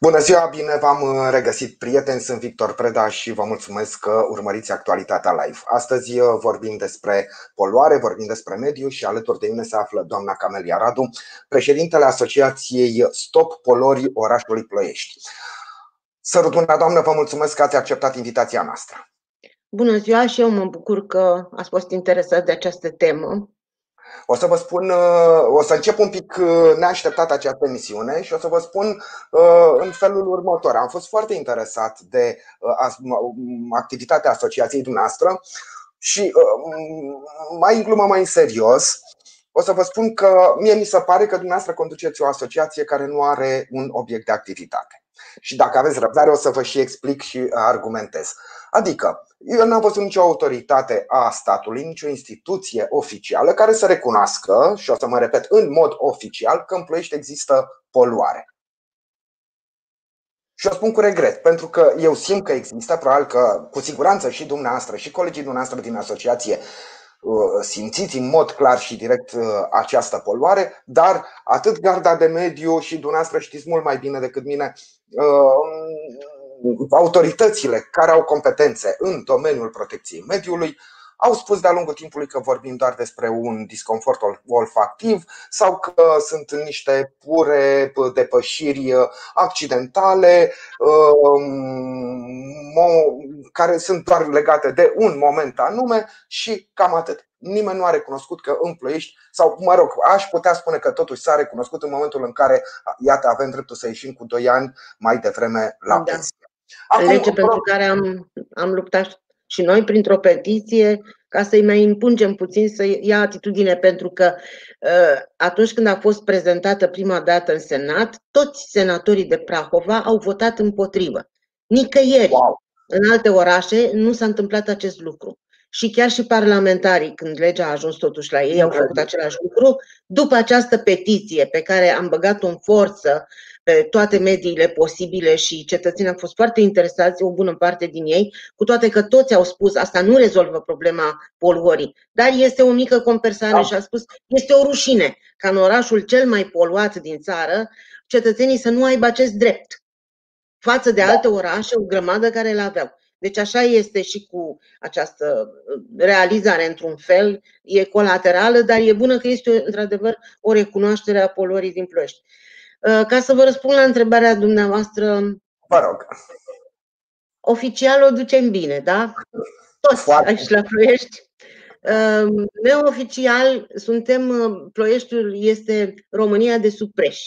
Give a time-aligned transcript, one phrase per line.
[0.00, 4.72] Bună ziua, bine v-am uh, regăsit, prieteni, sunt Victor Preda și vă mulțumesc că urmăriți
[4.72, 5.58] actualitatea live.
[5.64, 10.34] Astăzi uh, vorbim despre poluare, vorbim despre mediu și alături de mine se află doamna
[10.34, 11.08] Camelia Radu,
[11.48, 15.20] președintele Asociației Stop Polorii orașului Ploiești.
[16.20, 19.10] Sărutuna, doamnă, vă mulțumesc că ați acceptat invitația noastră.
[19.68, 23.50] Bună ziua și eu mă bucur că ați fost interesat de această temă.
[24.26, 28.32] O să vă spun, uh, o să încep un pic uh, neașteptat această emisiune și
[28.32, 30.76] o să vă spun uh, în felul următor.
[30.76, 32.38] Am fost foarte interesat de
[33.70, 35.40] activitatea asociației dumneavoastră
[35.98, 36.32] și
[37.58, 39.00] mai în glumă, mai în serios,
[39.52, 43.06] o să vă spun că mie mi se pare că dumneavoastră conduceți o asociație care
[43.06, 45.05] nu are un obiect de activitate.
[45.40, 48.34] Și dacă aveți răbdare, o să vă și explic și argumentez.
[48.70, 54.90] Adică, eu n-am văzut nicio autoritate a statului, nicio instituție oficială care să recunoască, și
[54.90, 58.50] o să mă repet în mod oficial, că în Ploiești există poluare.
[60.54, 64.30] Și o spun cu regret, pentru că eu simt că există, probabil că cu siguranță
[64.30, 66.95] și dumneavoastră și colegii dumneavoastră din asociație uh,
[67.60, 72.98] simțiți în mod clar și direct uh, această poluare, dar atât garda de mediu și
[72.98, 74.72] dumneavoastră știți mult mai bine decât mine
[75.10, 75.26] uh,
[76.90, 80.76] autoritățile care au competențe în domeniul protecției mediului
[81.16, 86.52] au spus de-a lungul timpului că vorbim doar despre un disconfort olfactiv sau că sunt
[86.64, 88.94] niște pure depășiri
[89.34, 91.46] accidentale um,
[93.52, 97.28] care sunt doar legate de un moment anume și cam atât.
[97.36, 101.22] Nimeni nu a recunoscut că în Ploiești, sau mă rog, aș putea spune că totuși
[101.22, 102.62] s-a recunoscut în momentul în care,
[102.98, 106.02] iată, avem dreptul să ieșim cu 2 ani mai devreme la da.
[106.02, 106.36] pensie.
[106.88, 112.34] Acum, lege pentru care am, am luptat și noi printr-o petiție ca să-i mai impungem
[112.34, 114.34] puțin să ia atitudine, pentru că
[114.80, 120.16] uh, atunci când a fost prezentată prima dată în Senat, toți senatorii de Prahova au
[120.16, 121.28] votat împotrivă.
[121.66, 122.62] Nicăieri wow.
[122.86, 125.38] în alte orașe nu s-a întâmplat acest lucru.
[125.68, 129.76] Și chiar și parlamentarii, când legea a ajuns totuși la ei, au făcut același lucru.
[130.06, 133.26] După această petiție pe care am băgat-o în forță
[133.66, 138.34] pe toate mediile posibile și cetățenii au fost foarte interesați, o bună parte din ei,
[138.54, 143.00] cu toate că toți au spus asta nu rezolvă problema poluării, dar este o mică
[143.00, 143.62] compensare da.
[143.62, 147.68] și a spus este o rușine ca în orașul cel mai poluat din țară
[148.06, 149.82] cetățenii să nu aibă acest drept
[150.58, 151.08] față de da.
[151.08, 152.98] alte orașe, o grămadă care le aveau.
[153.18, 155.50] Deci așa este și cu această
[155.96, 161.72] realizare, într-un fel, e colaterală, dar e bună că este într-adevăr o recunoaștere a poluării
[161.72, 162.22] din Ploiești.
[162.80, 165.20] Uh, ca să vă răspund la întrebarea dumneavoastră,
[165.68, 166.06] vă rog.
[167.40, 169.12] Oficial o ducem bine, da?
[169.80, 170.28] Toți Foarte.
[170.28, 171.22] aici la Ploiești.
[171.80, 177.20] Uh, neoficial, suntem, uh, Ploieștiul este România de supreș,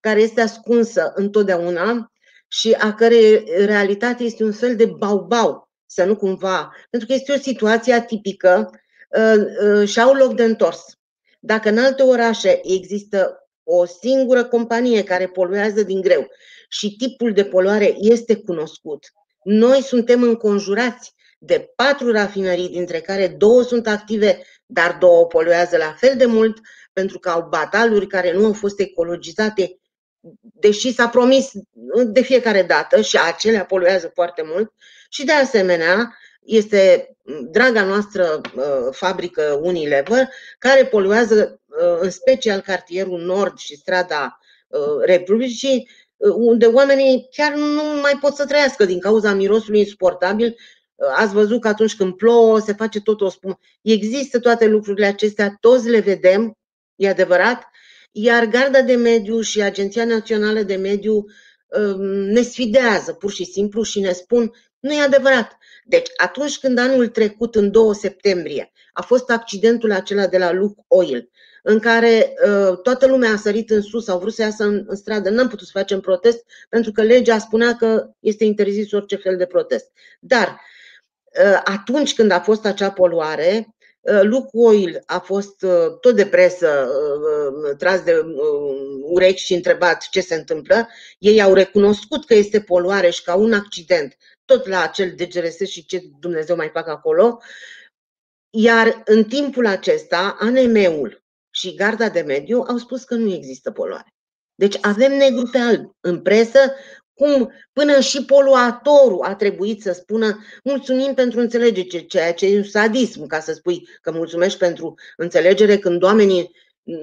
[0.00, 2.12] care este ascunsă întotdeauna
[2.48, 7.32] și a cărei realitate este un fel de bau-bau, să nu cumva, pentru că este
[7.32, 8.70] o situație atipică
[9.84, 10.84] și au loc de întors.
[11.40, 16.28] Dacă în alte orașe există o singură companie care poluează din greu
[16.68, 19.04] și tipul de poluare este cunoscut.
[19.42, 25.94] Noi suntem înconjurați de patru rafinării, dintre care două sunt active, dar două poluează la
[25.98, 26.58] fel de mult,
[26.92, 29.78] pentru că au bataluri care nu au fost ecologizate,
[30.40, 31.50] deși s-a promis
[32.06, 34.72] de fiecare dată și acelea poluează foarte mult.
[35.08, 37.14] Și de asemenea, este
[37.50, 40.28] draga noastră uh, fabrică Unilever,
[40.58, 41.59] care poluează uh,
[42.00, 45.88] în special cartierul Nord și strada uh, Republicii,
[46.36, 50.56] unde oamenii chiar nu mai pot să trăiască din cauza mirosului insuportabil.
[51.16, 53.58] Ați văzut că atunci când plouă se face tot o spumă.
[53.82, 56.58] Există toate lucrurile acestea, toți le vedem,
[56.96, 57.62] e adevărat,
[58.12, 63.82] iar Garda de Mediu și Agenția Națională de Mediu um, ne sfidează pur și simplu
[63.82, 65.58] și ne spun nu e adevărat.
[65.84, 70.84] Deci, atunci când anul trecut, în 2 septembrie, a fost accidentul acela de la Luke
[70.88, 71.30] Oil,
[71.62, 74.96] în care uh, toată lumea a sărit în sus, au vrut să iasă în, în
[74.96, 79.36] stradă, n-am putut să facem protest, pentru că legea spunea că este interzis orice fel
[79.36, 79.90] de protest.
[80.20, 80.60] Dar
[81.44, 86.26] uh, atunci când a fost acea poluare, uh, Luke Oil a fost uh, tot de
[86.26, 88.24] presă uh, tras de
[89.02, 90.88] urechi și întrebat ce se întâmplă.
[91.18, 95.84] Ei au recunoscut că este poluare și ca un accident tot la acel DGRS și
[95.84, 97.38] ce Dumnezeu mai fac acolo.
[98.50, 101.19] Iar în timpul acesta, ANM-ul
[101.60, 104.14] și Garda de Mediu au spus că nu există poluare.
[104.54, 106.58] Deci avem negru pe alb în presă,
[107.14, 112.64] cum până și poluatorul a trebuit să spună mulțumim pentru înțelegere, ceea ce e un
[112.64, 116.50] sadism, ca să spui că mulțumești pentru înțelegere când oamenii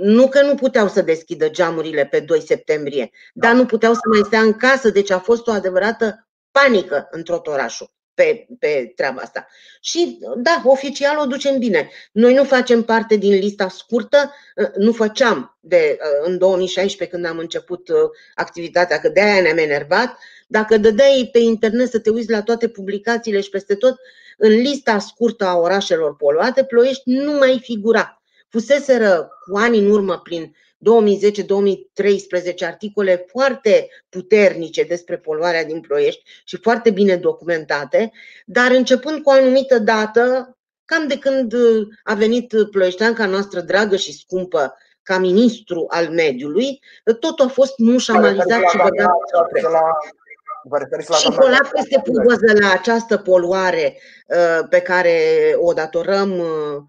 [0.02, 4.22] Nu că nu puteau să deschidă geamurile pe 2 septembrie, dar nu puteau să mai
[4.26, 9.22] stea în casă, deci a fost o adevărată panică în tot orașul pe, pe treaba
[9.22, 9.48] asta.
[9.82, 11.90] Și da, oficial o ducem bine.
[12.12, 14.34] Noi nu facem parte din lista scurtă,
[14.78, 17.90] nu făceam de, în 2016 când am început
[18.36, 20.18] activitatea, că de-aia ne-am enervat.
[20.48, 23.96] Dacă dădeai pe internet să te uiți la toate publicațiile și peste tot,
[24.38, 28.22] în lista scurtă a orașelor poluate, Ploiești nu mai figura.
[28.50, 36.58] Fuseseră cu ani în urmă prin 2010-2013 articole foarte puternice despre poluarea din Ploiești și
[36.62, 38.12] foarte bine documentate,
[38.46, 41.54] dar începând cu o anumită dată, cam de când
[42.04, 46.80] a venit ploieșteanca noastră dragă și scumpă ca ministru al mediului,
[47.20, 49.12] totul a fost mușamalizat și băgat
[51.20, 53.98] și colat este puvăză la această poluare
[54.28, 55.20] uh, pe care
[55.56, 56.84] o datorăm uh, Uh,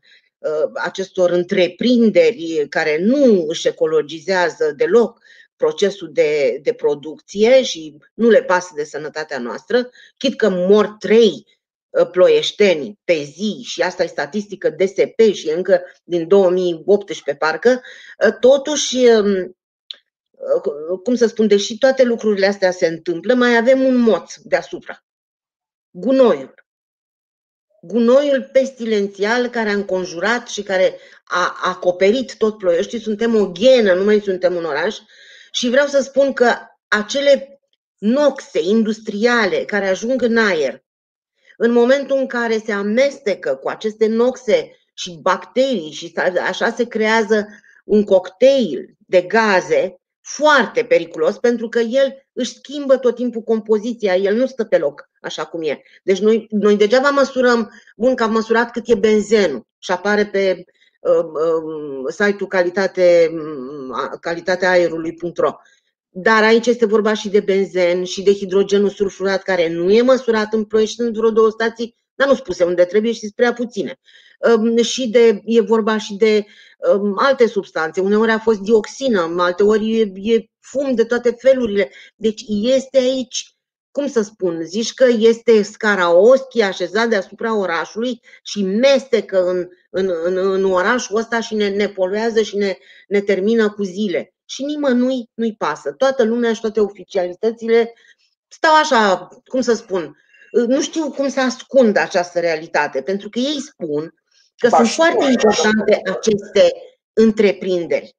[0.74, 5.20] acestor întreprinderi care nu își ecologizează deloc
[5.58, 11.46] procesul de, de producție și nu le pasă de sănătatea noastră, chit că mor trei
[11.90, 17.80] uh, ploieșteni pe zi și asta e statistică DSP și încă din 2018 parcă,
[18.26, 19.56] uh, totuși, um,
[21.02, 25.04] cum să spun, deși toate lucrurile astea se întâmplă, mai avem un moț deasupra.
[25.90, 26.54] Gunoiul
[27.80, 32.98] gunoiul pestilențial care a înconjurat și care a acoperit tot Ploiești.
[32.98, 34.96] Suntem o ghenă, nu mai suntem un oraș.
[35.50, 36.54] Și vreau să spun că
[36.88, 37.60] acele
[37.98, 40.84] noxe industriale care ajung în aer,
[41.56, 46.12] în momentul în care se amestecă cu aceste noxe și bacterii și
[46.46, 47.46] așa se creează
[47.84, 54.36] un cocktail de gaze foarte periculos pentru că el își schimbă tot timpul compoziția, el
[54.36, 55.82] nu stă pe loc așa cum e.
[56.02, 60.64] Deci noi, noi degeaba măsurăm, bun că am măsurat cât e benzenul și apare pe
[61.00, 65.52] uh, uh, site-ul calitate, uh, calitatea aerului.ro.
[66.08, 70.52] Dar aici este vorba și de benzen și de hidrogenul sulfurat care nu e măsurat
[70.52, 73.98] în proiect în vreo două stații, dar nu spuse unde trebuie și prea puține.
[74.56, 76.44] Uh, și de, e vorba și de
[76.94, 78.00] uh, alte substanțe.
[78.00, 81.90] Uneori a fost dioxină, alte ori e, e fum de toate felurile.
[82.16, 83.57] Deci este aici
[83.90, 90.36] cum să spun, zici că este Scaraoschi așezat deasupra orașului și mestecă în, în, în,
[90.36, 92.76] în orașul ăsta și ne, ne poluează și ne,
[93.08, 94.32] ne termină cu zile.
[94.44, 95.92] Și nimănui nu-i pasă.
[95.92, 97.92] Toată lumea și toate oficialitățile
[98.48, 100.16] stau așa, cum să spun,
[100.52, 104.14] nu știu cum să ascund această realitate, pentru că ei spun
[104.56, 106.72] că ba, sunt foarte importante aceste
[107.12, 108.16] întreprinderi.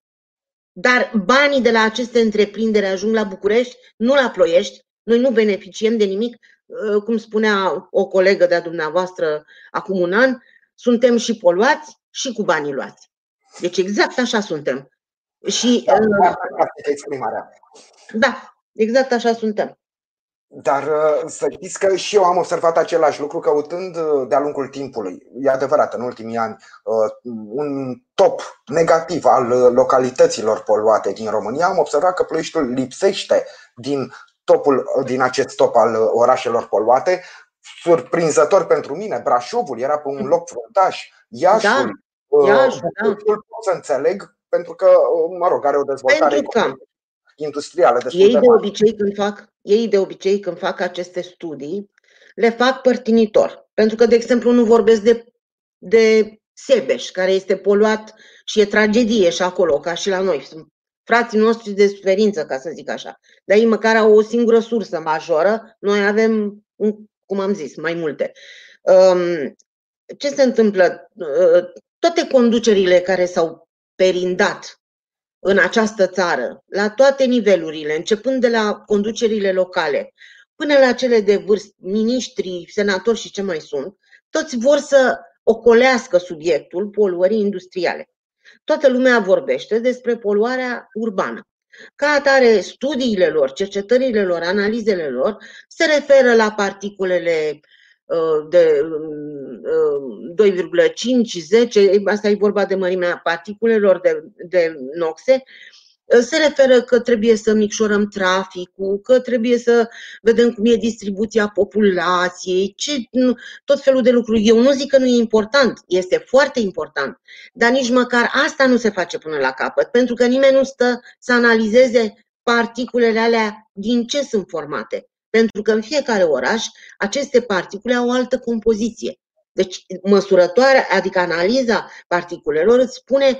[0.72, 5.98] Dar banii de la aceste întreprinderi ajung la București, nu la Ploiești, noi nu beneficiem
[5.98, 10.38] de nimic, uh, cum spunea o colegă de-a dumneavoastră acum un an,
[10.76, 13.12] suntem și poluați și cu banii luați.
[13.60, 14.90] Deci exact așa suntem.
[15.48, 16.36] Și, da, uh,
[16.76, 17.50] exprimarea.
[18.14, 19.74] Da, exact așa suntem.
[20.48, 23.98] Dar uh, să știți că și eu am observat același lucru căutând
[24.28, 25.18] de-a lungul timpului.
[25.42, 26.56] E adevărat, în ultimii ani,
[27.50, 33.46] un top negativ al localităților poluate din România, am observat că Ploieștiul lipsește
[33.76, 34.12] din
[34.52, 37.24] topul din acest top al orașelor poluate.
[37.82, 41.90] Surprinzător pentru mine, Brașovul era pe un loc fruntaș, Iașul, da,
[42.28, 43.16] uh, Iașul da.
[43.26, 46.74] pot să înțeleg pentru că, uh, mă rog, are o dezvoltare că
[47.36, 51.92] industrială destul ei de, de obicei când fac, ei de obicei când fac aceste studii,
[52.36, 53.70] le fac părtinitor.
[53.74, 55.26] Pentru că, de exemplu, nu vorbesc de,
[55.78, 58.14] de Sebeș, care este poluat
[58.46, 60.42] și e tragedie și acolo, ca și la noi.
[60.42, 60.68] Sunt
[61.10, 63.20] frații noștri de suferință, ca să zic așa.
[63.46, 66.64] Dar ei măcar au o singură sursă majoră, noi avem,
[67.26, 68.32] cum am zis, mai multe.
[68.82, 69.56] Um,
[70.18, 71.10] ce se întâmplă?
[71.14, 71.64] Uh,
[72.00, 74.82] toate conducerile care s-au perindat
[75.40, 80.14] în această țară, la toate nivelurile, începând de la conducerile locale
[80.56, 83.98] până la cele de vârstă, miniștri, senatori și ce mai sunt,
[84.30, 88.10] toți vor să ocolească subiectul poluării industriale.
[88.64, 91.48] Toată lumea vorbește despre poluarea urbană.
[91.96, 95.38] Ca atare, studiile lor, cercetările lor, analizele lor
[95.68, 97.60] se referă la particulele
[98.06, 98.82] uh, de
[100.36, 105.44] 2,5, 10, asta e vorba de mărimea particulelor de, de noxe,
[106.22, 109.90] se referă că trebuie să micșorăm traficul, că trebuie să
[110.22, 112.92] vedem cum e distribuția populației, ce,
[113.66, 114.48] tot felul de lucruri.
[114.48, 117.22] Eu nu zic că nu e important, este foarte important,
[117.54, 121.00] dar nici măcar asta nu se face până la capăt, pentru că nimeni nu stă
[121.20, 122.14] să analizeze
[122.44, 125.10] particulele alea din ce sunt formate.
[125.30, 126.66] Pentru că în fiecare oraș
[126.98, 129.20] aceste particule au o altă compoziție.
[129.52, 133.40] Deci măsurătoarea, adică analiza particulelor îți spune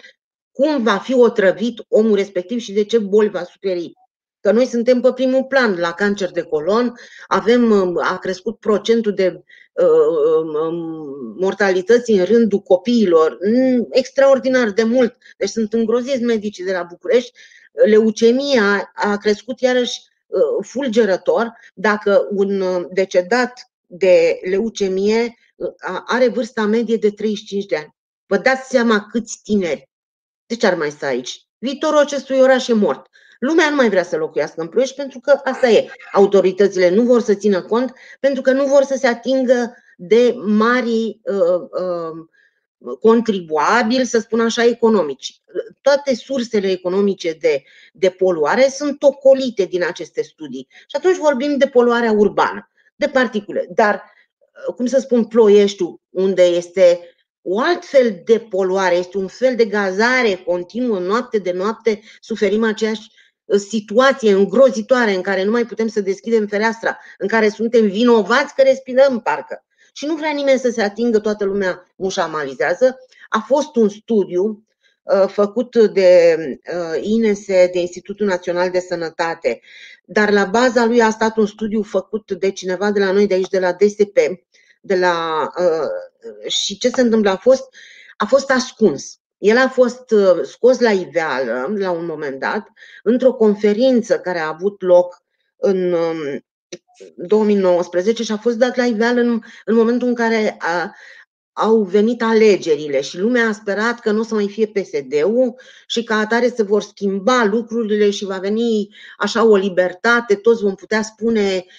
[0.60, 3.94] cum va fi otrăvit omul respectiv și de ce boli va suferi.
[4.40, 6.94] Că noi suntem pe primul plan la cancer de colon,
[7.28, 10.70] avem, a crescut procentul de uh,
[11.38, 15.18] mortalități în rândul copiilor mm, extraordinar de mult.
[15.38, 17.32] Deci sunt îngroziți medicii de la București.
[17.86, 25.36] Leucemia a crescut iarăși uh, fulgerător dacă un uh, decedat de leucemie
[26.06, 27.96] are vârsta medie de 35 de ani.
[28.26, 29.90] Vă dați seama câți tineri.
[30.50, 31.48] De ce ar mai sta aici?
[31.58, 33.08] Viitorul acestui oraș e mort.
[33.40, 35.92] Lumea nu mai vrea să locuiască în Ploiești pentru că asta e.
[36.14, 41.20] Autoritățile nu vor să țină cont pentru că nu vor să se atingă de mari
[41.24, 41.62] uh,
[42.78, 45.42] uh, contribuabili, să spun așa, economici.
[45.82, 47.64] Toate sursele economice de,
[47.94, 50.68] de poluare sunt ocolite din aceste studii.
[50.72, 53.68] Și atunci vorbim de poluarea urbană, de particule.
[53.76, 54.04] Dar,
[54.68, 57.00] uh, cum să spun, Ploieștiul, unde este
[57.42, 63.12] o altfel de poluare, este un fel de gazare continuă, noapte de noapte, suferim aceeași
[63.58, 68.62] situație îngrozitoare în care nu mai putem să deschidem fereastra, în care suntem vinovați că
[68.62, 69.64] respirăm parcă.
[69.94, 72.98] Și nu vrea nimeni să se atingă, toată lumea mușamalizează.
[73.30, 74.66] A fost un studiu
[75.04, 76.36] uh, făcut de
[76.74, 79.62] uh, INSE, de Institutul Național de Sănătate,
[80.06, 83.34] dar la baza lui a stat un studiu făcut de cineva de la noi, de
[83.34, 84.18] aici, de la DSP,
[84.80, 87.64] de la, uh, și ce se întâmplă a fost,
[88.18, 89.20] a fost ascuns.
[89.38, 92.68] El a fost uh, scos la iveală la un moment dat
[93.04, 95.24] într-o conferință care a avut loc
[95.58, 95.96] în
[97.16, 100.96] 2019 um, și a fost dat la iveală în, în momentul în care a,
[101.54, 105.56] au venit alegerile și lumea a sperat că nu o să mai fie PSD-ul
[105.88, 110.76] și ca atare se vor schimba lucrurile și va veni așa o libertate, toți vom
[110.76, 111.72] putea spune uh,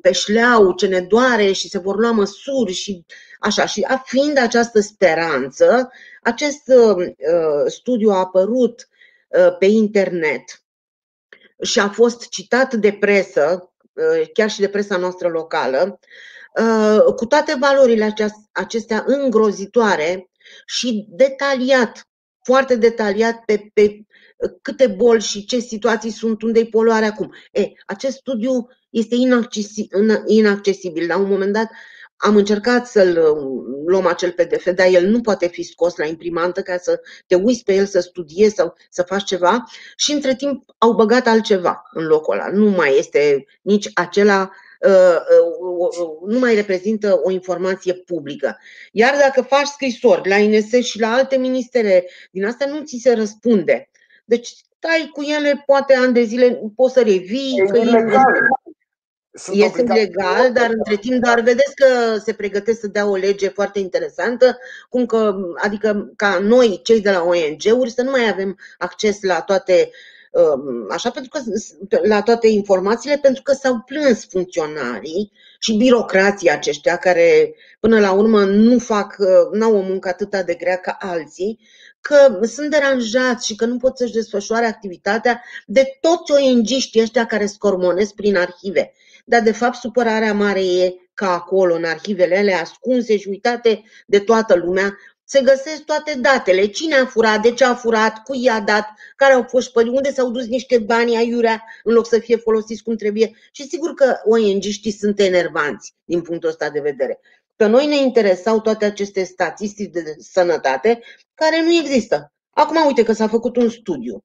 [0.00, 3.04] pe șleau ce ne doare și se vor lua măsuri și
[3.40, 3.66] așa.
[3.66, 5.90] Și fiind această speranță,
[6.22, 8.88] acest uh, uh, studiu a apărut
[9.28, 10.62] uh, pe internet
[11.62, 13.72] și a fost citat de presă,
[14.32, 15.98] chiar și de presa noastră locală,
[17.16, 18.14] cu toate valorile
[18.52, 20.30] acestea îngrozitoare
[20.66, 22.08] și detaliat,
[22.44, 24.00] foarte detaliat pe, pe
[24.62, 27.34] câte boli și ce situații sunt, unde e poluarea acum.
[27.52, 29.14] E, acest studiu este
[30.26, 31.06] inaccesibil.
[31.06, 31.70] La un moment dat
[32.22, 36.62] am încercat să-l uh, luăm acel PDF, dar el nu poate fi scos la imprimantă
[36.62, 39.64] ca să te uiți pe el, să studiezi sau să faci ceva
[39.96, 42.50] și între timp au băgat altceva în locul ăla.
[42.52, 45.16] Nu mai este nici acela, uh,
[45.60, 48.58] uh, nu mai reprezintă o informație publică.
[48.92, 53.12] Iar dacă faci scrisori la INS și la alte ministere, din asta nu ți se
[53.12, 53.89] răspunde.
[54.30, 57.66] Deci stai cu ele poate ani de zile, poți să revii.
[57.70, 57.82] Că
[59.32, 63.48] sunt este legal, dar între timp doar vedeți că se pregătesc să dea o lege
[63.48, 64.58] foarte interesantă,
[64.88, 69.40] cum că, adică ca noi, cei de la ONG-uri, să nu mai avem acces la
[69.40, 69.90] toate
[70.32, 71.40] um, așa pentru că
[72.02, 78.44] la toate informațiile pentru că s-au plâns funcționarii și birocrații aceștia care până la urmă
[78.44, 81.58] nu fac, uh, n-au o muncă atât de grea ca alții,
[82.00, 87.46] că sunt deranjați și că nu pot să-și desfășoare activitatea de toți ONG-știi ăștia care
[87.46, 88.92] scormonesc prin arhive
[89.30, 94.18] dar de fapt supărarea mare e că acolo, în arhivele ele ascunse și uitate de
[94.18, 96.66] toată lumea, se găsesc toate datele.
[96.66, 100.12] Cine a furat, de ce a furat, cui i-a dat, care au fost pări, unde
[100.12, 103.36] s-au dus niște bani aiurea în loc să fie folosiți cum trebuie.
[103.52, 107.20] Și sigur că ONG-știi sunt enervanți din punctul ăsta de vedere.
[107.56, 111.00] Pe noi ne interesau toate aceste statistici de sănătate
[111.40, 112.32] care nu există.
[112.50, 114.24] Acum uite că s-a făcut un studiu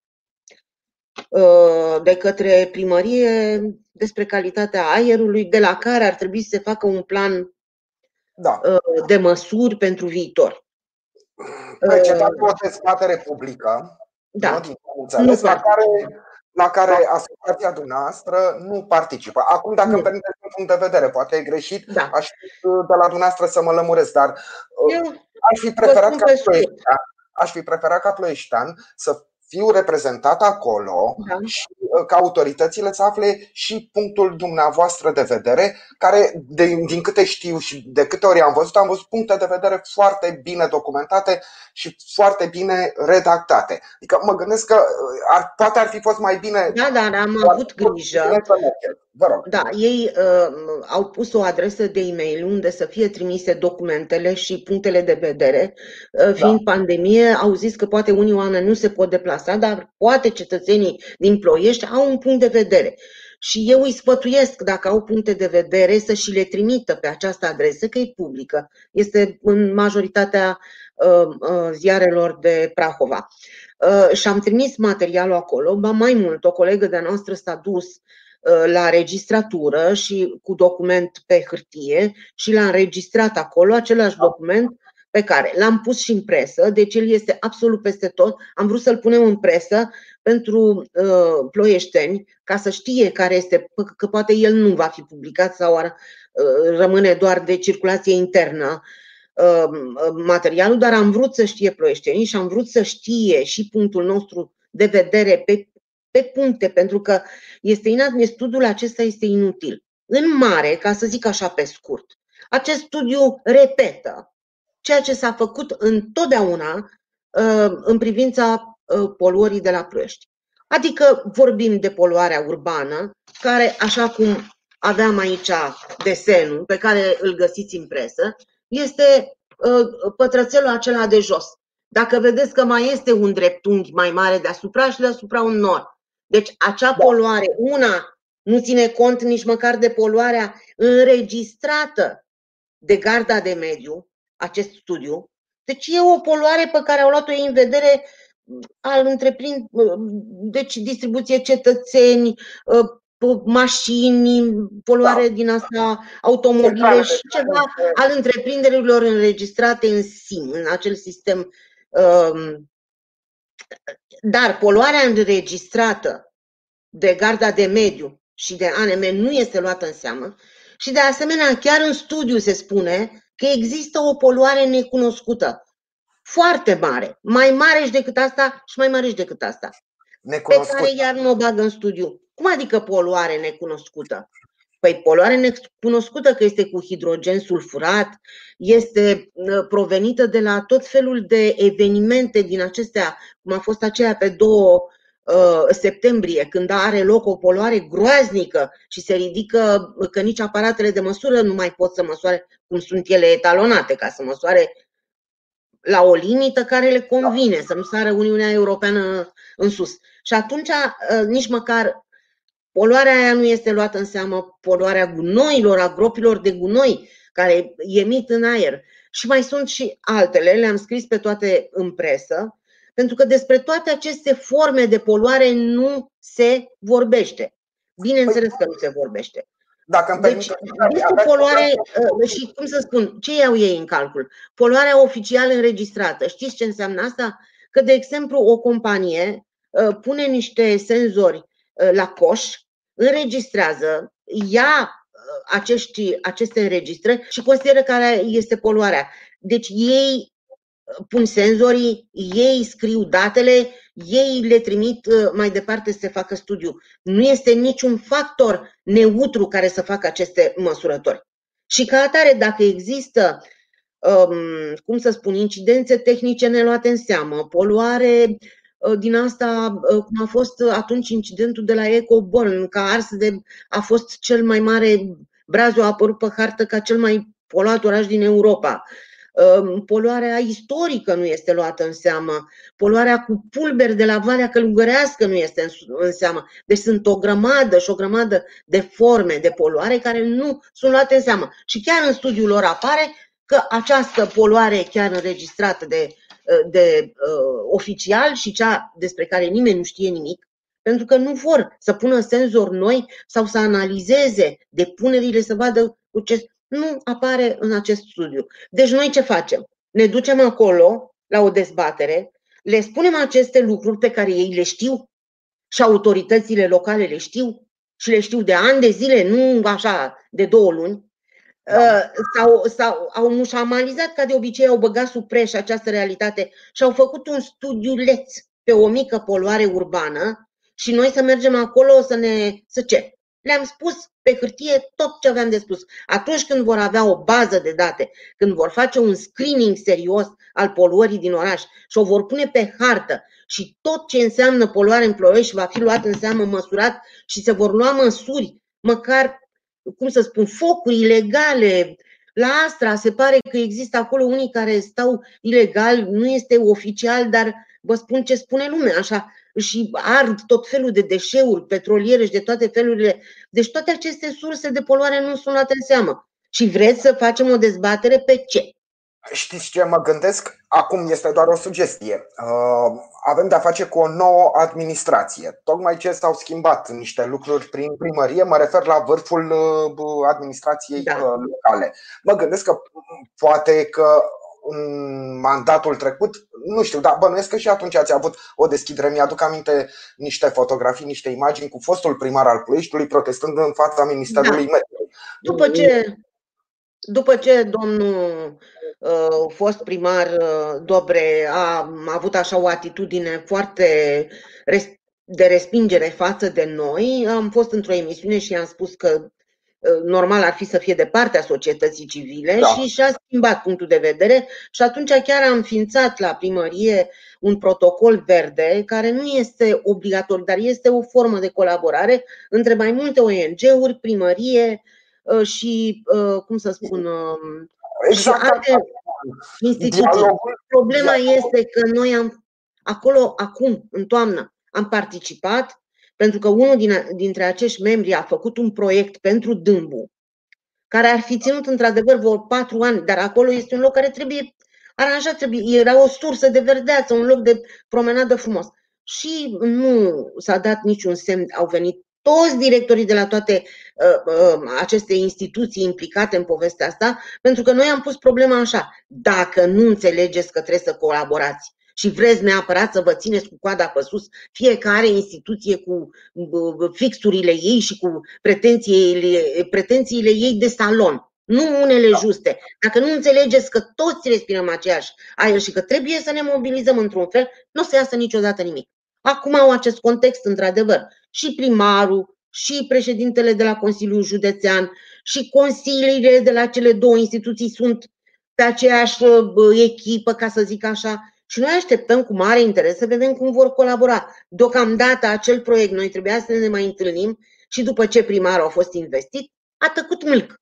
[1.29, 6.87] uh, de către primărie despre calitatea aerului, de la care ar trebui să se facă
[6.87, 7.55] un plan
[8.35, 8.61] da.
[8.63, 10.63] Uh, de măsuri pentru viitor.
[11.79, 13.97] Păi, Cetatea o dezbatere publică,
[14.29, 14.51] da.
[14.51, 15.85] nu, din înțeles, nu la care,
[16.51, 17.13] la care da.
[17.13, 19.43] asociația dumneavoastră nu participă.
[19.47, 19.93] Acum, dacă nu.
[19.93, 22.09] îmi permiteți un punct de vedere, poate e greșit, da.
[22.13, 25.07] aș fi de la dumneavoastră să mă lămuresc, dar uh, Eu
[25.51, 27.01] aș fi preferat ca ploieștean,
[27.35, 31.35] aș fi preferat ca ploieștean să fiu reprezentat acolo da.
[31.45, 37.25] și uh, ca autoritățile să afle și punctul dumneavoastră de vedere, care, de, din câte
[37.25, 41.41] știu și de câte ori am văzut, am văzut puncte de vedere foarte bine documentate
[41.73, 43.81] și foarte bine redactate.
[43.95, 46.71] Adică mă gândesc că uh, ar, poate ar fi fost mai bine.
[46.75, 48.41] Da, da, am avut grijă.
[49.17, 49.47] Vă rog.
[49.49, 54.63] Da, ei uh, au pus o adresă de e-mail unde să fie trimise documentele și
[54.63, 55.73] punctele de vedere.
[56.11, 56.71] Uh, fiind da.
[56.71, 61.39] pandemie, au zis că poate unii oameni nu se pot deplasa, dar poate cetățenii din
[61.39, 62.95] Ploiești au un punct de vedere.
[63.39, 67.45] Și eu îi sfătuiesc, dacă au puncte de vedere, să și le trimită pe această
[67.45, 68.71] adresă, că e publică.
[68.91, 70.59] Este în majoritatea
[70.95, 73.27] uh, uh, ziarelor de Prahova.
[74.13, 77.85] și am trimis materialul acolo, ba mai mult, o colegă de-a noastră s-a dus
[78.65, 84.79] la registratură și cu document pe hârtie și l-a înregistrat acolo, același document
[85.15, 88.35] pe care l-am pus și în presă, deci el este absolut peste tot.
[88.55, 89.89] Am vrut să-l punem în presă
[90.21, 95.55] pentru uh, ploieșteni, ca să știe care este, că poate el nu va fi publicat
[95.55, 98.81] sau ar, uh, rămâne doar de circulație internă
[99.33, 99.79] uh,
[100.25, 104.55] materialul, dar am vrut să știe ploieștenii și am vrut să știe și punctul nostru
[104.69, 105.69] de vedere pe,
[106.11, 107.21] pe puncte, pentru că
[107.61, 109.83] este inadmis, studiul acesta este inutil.
[110.05, 112.05] În mare, ca să zic așa pe scurt,
[112.49, 114.34] acest studiu repetă
[114.85, 120.27] ceea ce s-a făcut întotdeauna uh, în privința uh, poluării de la Ploiești.
[120.67, 123.11] Adică vorbim de poluarea urbană,
[123.41, 125.51] care, așa cum aveam aici
[126.03, 128.35] desenul pe care îl găsiți în presă,
[128.67, 131.45] este uh, pătrățelul acela de jos.
[131.87, 135.99] Dacă vedeți că mai este un dreptunghi mai mare deasupra și deasupra un nor.
[136.25, 137.03] Deci acea da.
[137.03, 142.25] poluare, una, nu ține cont nici măcar de poluarea înregistrată
[142.77, 145.29] de garda de mediu, acest studiu.
[145.63, 148.05] Deci e o poluare pe care au luat-o ei în vedere
[148.79, 149.67] al întreprind,
[150.51, 152.33] deci distribuție cetățeni,
[153.45, 155.33] mașini, poluare da.
[155.33, 157.63] din asta, automobile și ceva
[157.93, 161.53] al întreprinderilor înregistrate în SIM, în acel sistem.
[161.89, 162.69] Um,
[164.21, 166.33] dar poluarea înregistrată
[166.89, 170.35] de garda de mediu și de ANM nu este luată în seamă
[170.77, 175.63] și de asemenea chiar în studiu se spune că există o poluare necunoscută,
[176.23, 179.69] foarte mare, mai mare și decât asta și mai mare și decât asta,
[180.21, 180.75] Necunoscut.
[180.75, 182.21] pe care iar nu o bagă în studiu.
[182.33, 184.29] Cum adică poluare necunoscută?
[184.79, 188.09] Păi poluare necunoscută că este cu hidrogen sulfurat,
[188.57, 194.15] este uh, provenită de la tot felul de evenimente din acestea, cum a fost aceea
[194.15, 194.94] pe două uh,
[195.69, 201.41] septembrie, când are loc o poluare groaznică și se ridică că nici aparatele de măsură
[201.41, 204.71] nu mai pot să măsoare cum sunt ele etalonate, ca să măsoare
[205.81, 209.97] la o limită care le convine, să nu sară Uniunea Europeană în sus.
[210.23, 212.05] Și atunci uh, nici măcar
[212.71, 218.29] poluarea aia nu este luată în seamă, poluarea gunoilor, a gropilor de gunoi care emit
[218.29, 218.81] în aer.
[219.11, 222.59] Și mai sunt și altele, le-am scris pe toate în presă,
[222.95, 227.53] pentru că despre toate aceste forme de poluare nu se vorbește.
[228.01, 229.47] Bineînțeles că nu se vorbește.
[229.87, 230.49] Dacă îmi deci,
[230.89, 231.71] este poluare,
[232.19, 234.31] uh, și cum să spun, ce iau ei în calcul?
[234.53, 236.27] Poluarea oficial înregistrată.
[236.27, 237.39] Știți ce înseamnă asta?
[237.71, 241.37] Că, de exemplu, o companie uh, pune niște senzori
[241.73, 242.55] uh, la coș,
[242.93, 244.13] înregistrează,
[244.51, 245.07] ia
[245.45, 249.09] acești, aceste înregistrări și consideră care este poluarea.
[249.39, 250.33] Deci ei
[251.07, 256.77] pun senzorii, ei scriu datele, ei le trimit uh, mai departe să se facă studiu.
[257.01, 261.21] Nu este niciun factor neutru care să facă aceste măsurători.
[261.65, 263.41] Și ca atare, dacă există,
[263.99, 268.37] um, cum să spun, incidențe tehnice neluate în seamă, poluare
[268.77, 273.37] uh, din asta, uh, cum a fost atunci incidentul de la Ecoborn, ca ars de,
[273.69, 275.17] a fost cel mai mare,
[275.47, 278.83] Brazul a apărut pe hartă ca cel mai poluat oraș din Europa.
[279.85, 285.33] Poluarea istorică nu este luată în seamă, poluarea cu pulberi de la Valea Călugărească nu
[285.33, 286.45] este în seamă.
[286.65, 291.15] Deci sunt o grămadă și o grămadă de forme de poluare care nu sunt luate
[291.15, 291.49] în seamă.
[291.65, 296.15] Și chiar în studiul lor apare că această poluare chiar înregistrată de,
[296.69, 300.47] de uh, oficial și cea despre care nimeni nu știe nimic,
[300.81, 306.19] pentru că nu vor să pună senzori noi sau să analizeze depunerile, să vadă cu
[306.19, 308.45] ce nu apare în acest studiu.
[308.69, 309.67] Deci noi ce facem?
[309.91, 312.31] Ne ducem acolo la o dezbatere,
[312.63, 315.09] le spunem aceste lucruri pe care ei le știu
[315.67, 320.45] și autoritățile locale le știu și le știu de ani de zile, nu așa de
[320.45, 321.05] două luni,
[321.63, 321.79] da.
[321.79, 326.83] Uh, sau, sau au mușamalizat ca de obicei, au băgat sub preș această realitate și
[326.83, 332.15] au făcut un studiuleț pe o mică poluare urbană și noi să mergem acolo să
[332.15, 333.14] ne, să ce?
[333.45, 335.85] Le-am spus pe hârtie tot ce aveam de spus.
[336.05, 340.69] Atunci când vor avea o bază de date, când vor face un screening serios al
[340.69, 345.13] poluării din oraș și o vor pune pe hartă și tot ce înseamnă poluare în
[345.13, 349.39] Ploiești va fi luat în seamă, măsurat și se vor lua măsuri, măcar,
[349.97, 351.95] cum să spun, focuri ilegale,
[352.33, 357.55] la Astra se pare că există acolo unii care stau ilegal, nu este oficial, dar
[357.81, 362.39] vă spun ce spune lumea, așa, și ard tot felul de deșeuri petroliere și de
[362.39, 363.21] toate felurile.
[363.49, 366.29] Deci toate aceste surse de poluare nu sunt luate în seamă.
[366.49, 368.69] Și vreți să facem o dezbatere pe ce?
[369.31, 370.57] Știți ce mă gândesc?
[370.67, 372.27] Acum este doar o sugestie.
[372.43, 375.61] Uh, avem de-a face cu o nouă administrație.
[375.63, 381.15] Tocmai ce s-au schimbat niște lucruri prin primărie, mă refer la vârful uh, administrației da.
[381.15, 381.95] Uh, locale.
[382.23, 382.81] Mă gândesc că
[383.37, 384.23] poate că
[384.67, 389.09] în mandatul trecut, nu știu, dar bănuiesc că și atunci ați avut o deschidere.
[389.09, 394.65] Mi-aduc aminte niște fotografii, niște imagini cu fostul primar al Ploieștiului protestând în fața Ministerului
[394.65, 394.71] da.
[394.71, 395.15] Mediului.
[395.41, 396.17] După ce,
[396.99, 398.57] după ce domnul
[398.97, 404.27] uh, fost primar uh, Dobre a avut așa o atitudine foarte
[405.23, 409.44] de respingere față de noi, am fost într-o emisiune și am spus că Uh,
[410.03, 412.67] normal ar fi să fie de partea societății civile da.
[412.67, 418.23] și și-a schimbat punctul de vedere și atunci chiar a înființat la primărie un protocol
[418.25, 423.99] verde care nu este obligatoriu, dar este o formă de colaborare între mai multe ONG-uri,
[424.01, 424.83] primărie
[425.23, 427.07] uh, și, uh, cum să spun,
[428.09, 428.41] exact.
[428.41, 428.75] și alte
[429.59, 430.25] instituții.
[430.67, 432.45] Problema este că noi am
[432.83, 435.81] acolo, acum, în toamnă, am participat
[436.15, 440.11] pentru că unul din, dintre acești membri a făcut un proiect pentru Dâmbu,
[440.87, 444.55] care ar fi ținut într-adevăr vreo patru ani, dar acolo este un loc care trebuie
[444.95, 448.65] aranjat, trebuie, era o sursă de verdeață, un loc de promenadă frumos.
[449.03, 453.63] Și nu s-a dat niciun semn, au venit toți directorii de la toate
[453.95, 458.89] uh, uh, aceste instituții implicate în povestea asta, pentru că noi am pus problema așa.
[459.07, 463.87] Dacă nu înțelegeți că trebuie să colaborați și vreți neapărat să vă țineți cu coada
[463.87, 466.09] pe sus, fiecare instituție cu
[466.93, 471.29] fixurile ei și cu pretențiile, pretențiile ei de salon.
[471.43, 472.17] Nu unele da.
[472.17, 472.59] juste.
[472.79, 477.27] Dacă nu înțelegeți că toți respirăm aceeași aer și că trebuie să ne mobilizăm într-un
[477.29, 478.89] fel, nu o să iasă niciodată nimic.
[479.21, 481.01] Acum au acest context, într-adevăr.
[481.29, 484.91] Și primarul, și președintele de la Consiliul Județean,
[485.23, 488.05] și consiliile de la cele două instituții sunt
[488.55, 489.23] pe aceeași
[489.73, 493.73] echipă, ca să zic așa, și noi așteptăm cu mare interes să vedem cum vor
[493.73, 494.35] colabora.
[494.47, 498.93] Deocamdată acel proiect, noi trebuia să ne mai întâlnim și după ce primarul a fost
[498.93, 500.61] investit, a tăcut mâlc.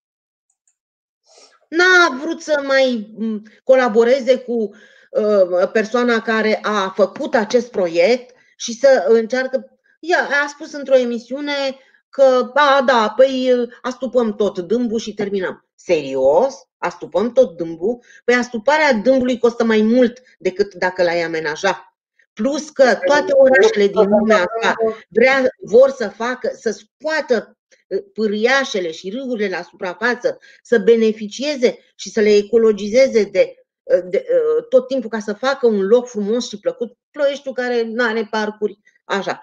[1.67, 3.15] N-a vrut să mai
[3.63, 9.77] colaboreze cu uh, persoana care a făcut acest proiect și să încearcă.
[9.99, 11.77] Ea a spus într-o emisiune
[12.13, 15.67] că, a, da, păi astupăm tot dâmbul și terminăm.
[15.76, 16.54] Serios?
[16.84, 21.97] astupăm tot dâmbul, păi astuparea dâmbului costă mai mult decât dacă l-ai amenaja.
[22.34, 24.76] Plus că toate orașele din lumea asta
[25.10, 32.10] vrea, vor să facă, să scoată uh, pâriașele și râurile la suprafață, să beneficieze și
[32.10, 36.47] să le ecologizeze de, uh, de, uh, tot timpul ca să facă un loc frumos
[36.47, 36.97] și plăcut.
[37.12, 39.41] Ploieștiul care nu are parcuri, așa.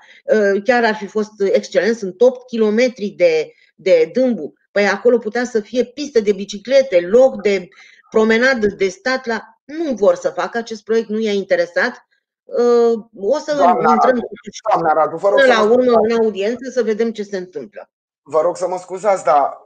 [0.64, 5.60] Chiar ar fi fost excelent, sunt 8 km de, de dâmbu Păi acolo putea să
[5.60, 7.68] fie pistă de biciclete, loc de
[8.10, 9.40] promenadă de stat la...
[9.64, 12.06] Nu vor să facă acest proiect, nu i-a interesat.
[12.44, 14.28] Uh, o să doamna intrăm Radu,
[14.70, 17.90] doamna Radu, vă rog până la urmă în audiență să vedem ce se întâmplă.
[18.22, 19.62] Vă rog să mă scuzați, dar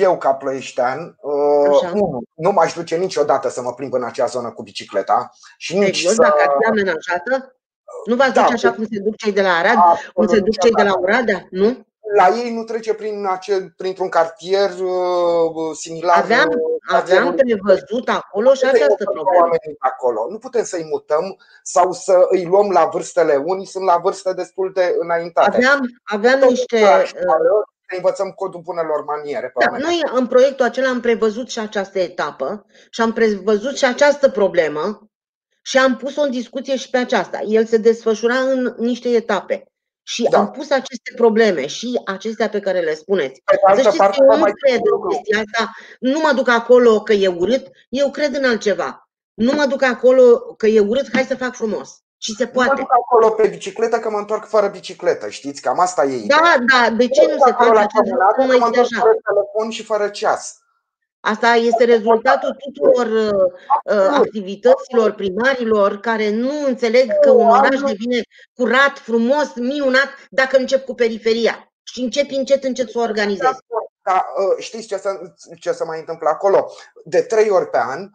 [0.00, 4.50] eu ca plăieștean uh, nu, nu m-aș duce niciodată să mă plimb în acea zonă
[4.50, 6.22] cu bicicleta și nici Serios, să...
[6.22, 7.56] dacă ar fi amenajată?
[8.04, 9.78] Nu v-ați da, duce așa cum se duc cei de la Arad,
[10.12, 11.86] cum se duc cei de la Oradea, nu?
[12.16, 16.16] la ei nu trece prin acel, printr-un cartier uh, similar.
[16.16, 19.54] Aveam, uh, aveam prevăzut acolo și această problemă.
[19.78, 20.26] Acolo.
[20.30, 23.42] Nu putem să-i mutăm sau să îi luăm la vârstele.
[23.44, 25.56] Unii sunt la vârste destul de înaintate.
[25.56, 26.78] Aveam, aveam niște.
[27.90, 29.52] Să învățăm codul bunelor maniere.
[29.58, 34.28] Da, noi în proiectul acela am prevăzut și această etapă și am prevăzut și această
[34.28, 35.07] problemă
[35.68, 37.40] și am pus-o în discuție și pe aceasta.
[37.40, 39.64] El se desfășura în niște etape.
[40.02, 40.38] Și da.
[40.38, 43.42] am pus aceste probleme și acestea pe care le spuneți.
[43.74, 47.28] Să știți că eu nu cred în chestia asta, nu mă duc acolo că e
[47.28, 49.08] urât, eu cred în altceva.
[49.34, 52.02] Nu mă duc acolo că e urât, hai să fac frumos.
[52.18, 52.70] Și se poate.
[52.70, 55.60] Nu mă duc acolo pe bicicletă că mă întorc fără bicicletă, știți?
[55.60, 56.38] Cam asta e ideea.
[56.40, 58.58] Da, da, de ce nu se face acest lucru?
[58.58, 60.58] Mă întorc fără telefon și fără ceas.
[61.30, 63.52] Asta este rezultatul tuturor uh,
[63.84, 68.20] uh, activităților primarilor care nu înțeleg că un oraș devine
[68.54, 73.58] curat, frumos, minunat dacă încep cu periferia și începi încet încet să o organizezi.
[74.02, 74.26] Da,
[74.58, 75.08] știți ce se,
[75.60, 76.70] ce se mai întâmplă acolo?
[77.04, 78.10] De trei ori pe an,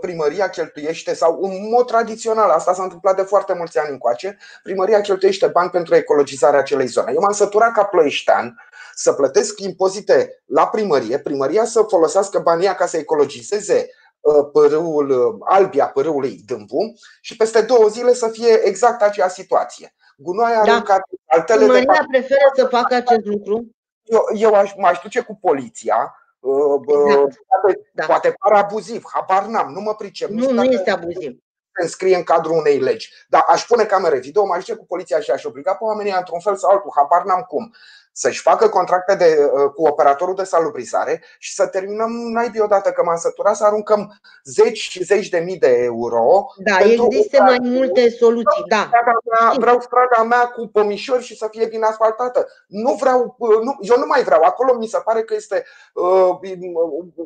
[0.00, 5.00] primăria cheltuiește, sau în mod tradițional, asta s-a întâmplat de foarte mulți ani încoace, primăria
[5.00, 7.12] cheltuiește bani pentru ecologizarea acelei zone.
[7.14, 8.56] Eu m-am săturat ca ploieștean
[8.98, 15.34] să plătesc impozite la primărie, primăria să folosească banii ca să ecologizeze uh, părâul uh,
[15.44, 19.94] albia părâului Dâmbu și peste două zile să fie exact acea situație.
[20.16, 20.72] Gunoaia da.
[20.72, 23.66] aruncat, altele Primăria de preferă să facă acest lucru?
[24.02, 26.14] Eu, eu aș, m-aș duce cu poliția
[26.98, 27.36] Exact.
[27.48, 28.06] Poate, da.
[28.06, 30.28] poate pare abuziv, habar n-am, nu mă pricep.
[30.28, 31.38] Nu, nu este abuziv
[31.76, 33.12] se înscrie în cadrul unei legi.
[33.28, 36.40] Dar aș pune camere video, mai zice cu poliția și aș obliga pe oamenii într-un
[36.40, 37.74] fel sau altul, habar n-am cum
[38.18, 43.02] să-și facă contracte de, uh, cu operatorul de salubrizare și să terminăm naibii odată că
[43.04, 46.46] m-am săturat să aruncăm zeci și zeci de mii de euro.
[46.56, 48.88] Da, există mai multe soluții, da.
[48.90, 52.46] Mea, vreau strada mea cu pomișori și să fie bine asfaltată.
[52.66, 54.42] Nu vreau, uh, nu, eu nu mai vreau.
[54.42, 56.28] Acolo mi se pare că este uh,